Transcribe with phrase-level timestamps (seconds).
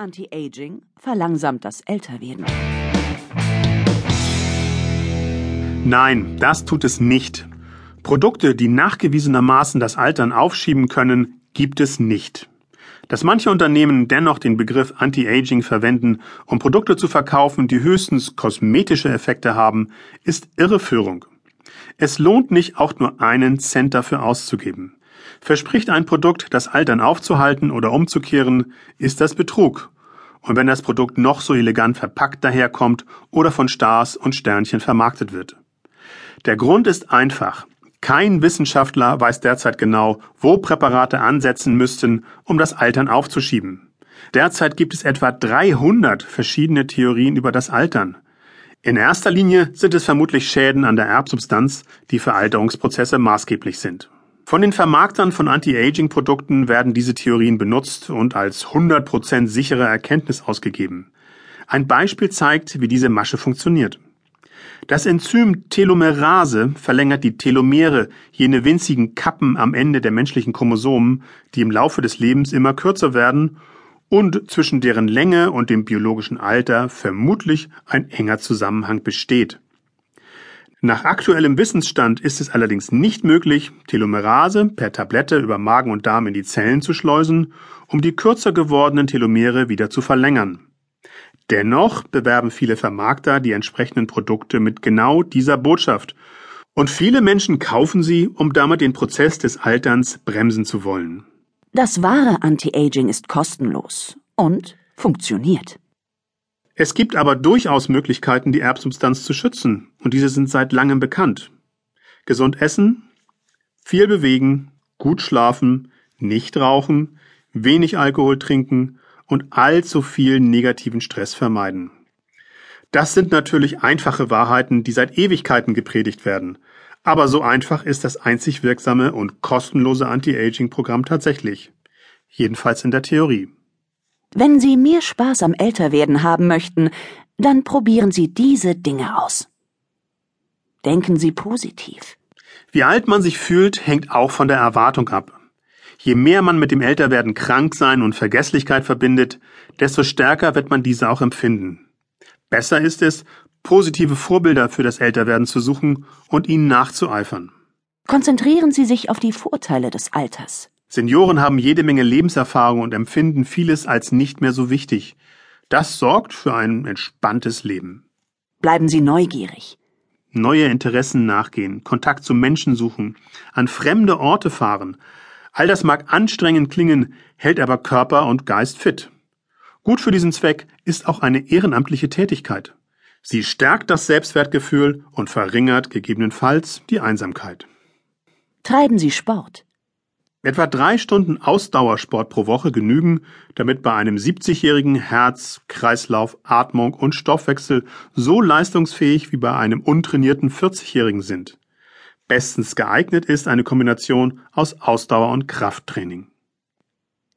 [0.00, 2.46] Anti-Aging verlangsamt das Älterwerden.
[5.84, 7.46] Nein, das tut es nicht.
[8.02, 12.48] Produkte, die nachgewiesenermaßen das Altern aufschieben können, gibt es nicht.
[13.08, 19.10] Dass manche Unternehmen dennoch den Begriff Anti-Aging verwenden, um Produkte zu verkaufen, die höchstens kosmetische
[19.10, 19.88] Effekte haben,
[20.24, 21.26] ist Irreführung.
[21.98, 24.94] Es lohnt nicht, auch nur einen Cent dafür auszugeben.
[25.40, 29.90] Verspricht ein Produkt, das Altern aufzuhalten oder umzukehren, ist das Betrug.
[30.40, 35.32] Und wenn das Produkt noch so elegant verpackt daherkommt oder von Stars und Sternchen vermarktet
[35.32, 35.56] wird.
[36.46, 37.66] Der Grund ist einfach.
[38.00, 43.90] Kein Wissenschaftler weiß derzeit genau, wo Präparate ansetzen müssten, um das Altern aufzuschieben.
[44.32, 48.16] Derzeit gibt es etwa 300 verschiedene Theorien über das Altern.
[48.82, 54.08] In erster Linie sind es vermutlich Schäden an der Erbsubstanz, die für Alterungsprozesse maßgeblich sind.
[54.50, 61.12] Von den Vermarktern von Anti-Aging-Produkten werden diese Theorien benutzt und als 100% sichere Erkenntnis ausgegeben.
[61.68, 64.00] Ein Beispiel zeigt, wie diese Masche funktioniert.
[64.88, 71.22] Das Enzym Telomerase verlängert die Telomere, jene winzigen Kappen am Ende der menschlichen Chromosomen,
[71.54, 73.58] die im Laufe des Lebens immer kürzer werden
[74.08, 79.60] und zwischen deren Länge und dem biologischen Alter vermutlich ein enger Zusammenhang besteht.
[80.82, 86.26] Nach aktuellem Wissensstand ist es allerdings nicht möglich, Telomerase per Tablette über Magen und Darm
[86.26, 87.52] in die Zellen zu schleusen,
[87.86, 90.60] um die kürzer gewordenen Telomere wieder zu verlängern.
[91.50, 96.14] Dennoch bewerben viele Vermarkter die entsprechenden Produkte mit genau dieser Botschaft.
[96.74, 101.24] Und viele Menschen kaufen sie, um damit den Prozess des Alterns bremsen zu wollen.
[101.72, 105.78] Das wahre Anti-Aging ist kostenlos und funktioniert.
[106.80, 111.50] Es gibt aber durchaus Möglichkeiten, die Erbsubstanz zu schützen, und diese sind seit langem bekannt.
[112.24, 113.02] Gesund essen,
[113.84, 117.18] viel bewegen, gut schlafen, nicht rauchen,
[117.52, 121.90] wenig Alkohol trinken und allzu viel negativen Stress vermeiden.
[122.92, 126.56] Das sind natürlich einfache Wahrheiten, die seit Ewigkeiten gepredigt werden.
[127.02, 131.72] Aber so einfach ist das einzig wirksame und kostenlose Anti-Aging-Programm tatsächlich.
[132.30, 133.50] Jedenfalls in der Theorie.
[134.34, 136.90] Wenn Sie mehr Spaß am Älterwerden haben möchten,
[137.36, 139.48] dann probieren Sie diese Dinge aus.
[140.84, 142.16] Denken Sie positiv.
[142.70, 145.38] Wie alt man sich fühlt, hängt auch von der Erwartung ab.
[145.98, 149.40] Je mehr man mit dem Älterwerden Kranksein und Vergesslichkeit verbindet,
[149.80, 151.88] desto stärker wird man diese auch empfinden.
[152.48, 153.24] Besser ist es,
[153.62, 157.52] positive Vorbilder für das Älterwerden zu suchen und ihnen nachzueifern.
[158.06, 160.70] Konzentrieren Sie sich auf die Vorteile des Alters.
[160.90, 165.16] Senioren haben jede Menge Lebenserfahrung und empfinden vieles als nicht mehr so wichtig.
[165.70, 168.04] Das sorgt für ein entspanntes Leben.
[168.60, 169.78] Bleiben Sie neugierig.
[170.32, 173.16] Neue Interessen nachgehen, Kontakt zu Menschen suchen,
[173.52, 174.98] an fremde Orte fahren,
[175.52, 179.10] All das mag anstrengend klingen, hält aber Körper und Geist fit.
[179.82, 182.74] Gut für diesen Zweck ist auch eine ehrenamtliche Tätigkeit.
[183.22, 187.66] Sie stärkt das Selbstwertgefühl und verringert gegebenenfalls die Einsamkeit.
[188.62, 189.64] Treiben Sie Sport.
[190.42, 193.20] Etwa drei Stunden Ausdauersport pro Woche genügen,
[193.54, 197.84] damit bei einem 70-jährigen Herz, Kreislauf, Atmung und Stoffwechsel
[198.14, 201.58] so leistungsfähig wie bei einem untrainierten 40-jährigen sind.
[202.26, 206.28] Bestens geeignet ist eine Kombination aus Ausdauer und Krafttraining.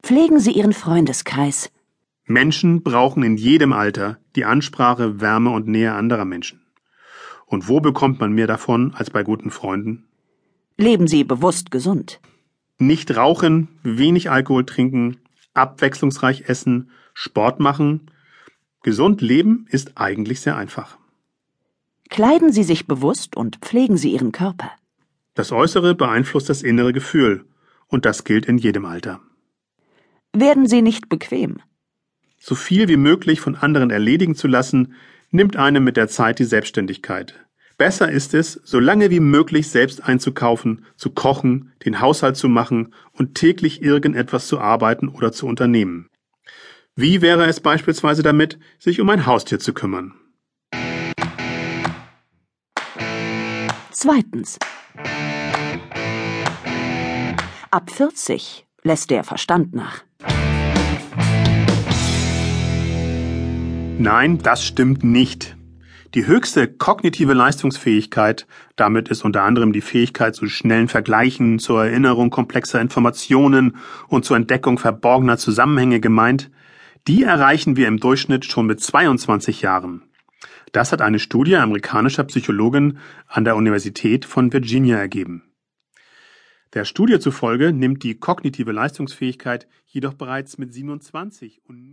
[0.02, 1.72] Pflegen Sie Ihren Freundeskreis.
[2.26, 6.62] Menschen brauchen in jedem Alter die Ansprache, Wärme und Nähe anderer Menschen.
[7.48, 10.06] Und wo bekommt man mehr davon als bei guten Freunden?
[10.78, 12.22] Leben Sie bewusst gesund.
[12.78, 15.18] Nicht rauchen, wenig Alkohol trinken,
[15.54, 18.12] abwechslungsreich essen, Sport machen.
[18.82, 20.98] Gesund leben ist eigentlich sehr einfach.
[22.10, 24.72] Kleiden Sie sich bewusst und pflegen Sie Ihren Körper.
[25.36, 27.46] Das Äußere beeinflusst das innere Gefühl,
[27.88, 29.20] und das gilt in jedem Alter.
[30.32, 31.58] Werden Sie nicht bequem.
[32.40, 34.96] So viel wie möglich von anderen erledigen zu lassen,
[35.32, 37.40] nimmt einem mit der Zeit die Selbstständigkeit.
[37.84, 42.94] Besser ist es, so lange wie möglich selbst einzukaufen, zu kochen, den Haushalt zu machen
[43.12, 46.08] und täglich irgendetwas zu arbeiten oder zu unternehmen.
[46.96, 50.14] Wie wäre es beispielsweise damit, sich um ein Haustier zu kümmern?
[53.92, 54.60] Zweitens.
[57.70, 60.06] Ab 40 lässt der Verstand nach.
[64.00, 65.58] Nein, das stimmt nicht.
[66.14, 68.46] Die höchste kognitive Leistungsfähigkeit,
[68.76, 73.78] damit ist unter anderem die Fähigkeit zu schnellen Vergleichen, zur Erinnerung komplexer Informationen
[74.10, 76.52] und zur Entdeckung verborgener Zusammenhänge gemeint,
[77.08, 80.04] die erreichen wir im Durchschnitt schon mit 22 Jahren.
[80.72, 85.42] Das hat eine Studie amerikanischer Psychologin an der Universität von Virginia ergeben.
[86.74, 91.82] Der Studie zufolge nimmt die kognitive Leistungsfähigkeit jedoch bereits mit 27 und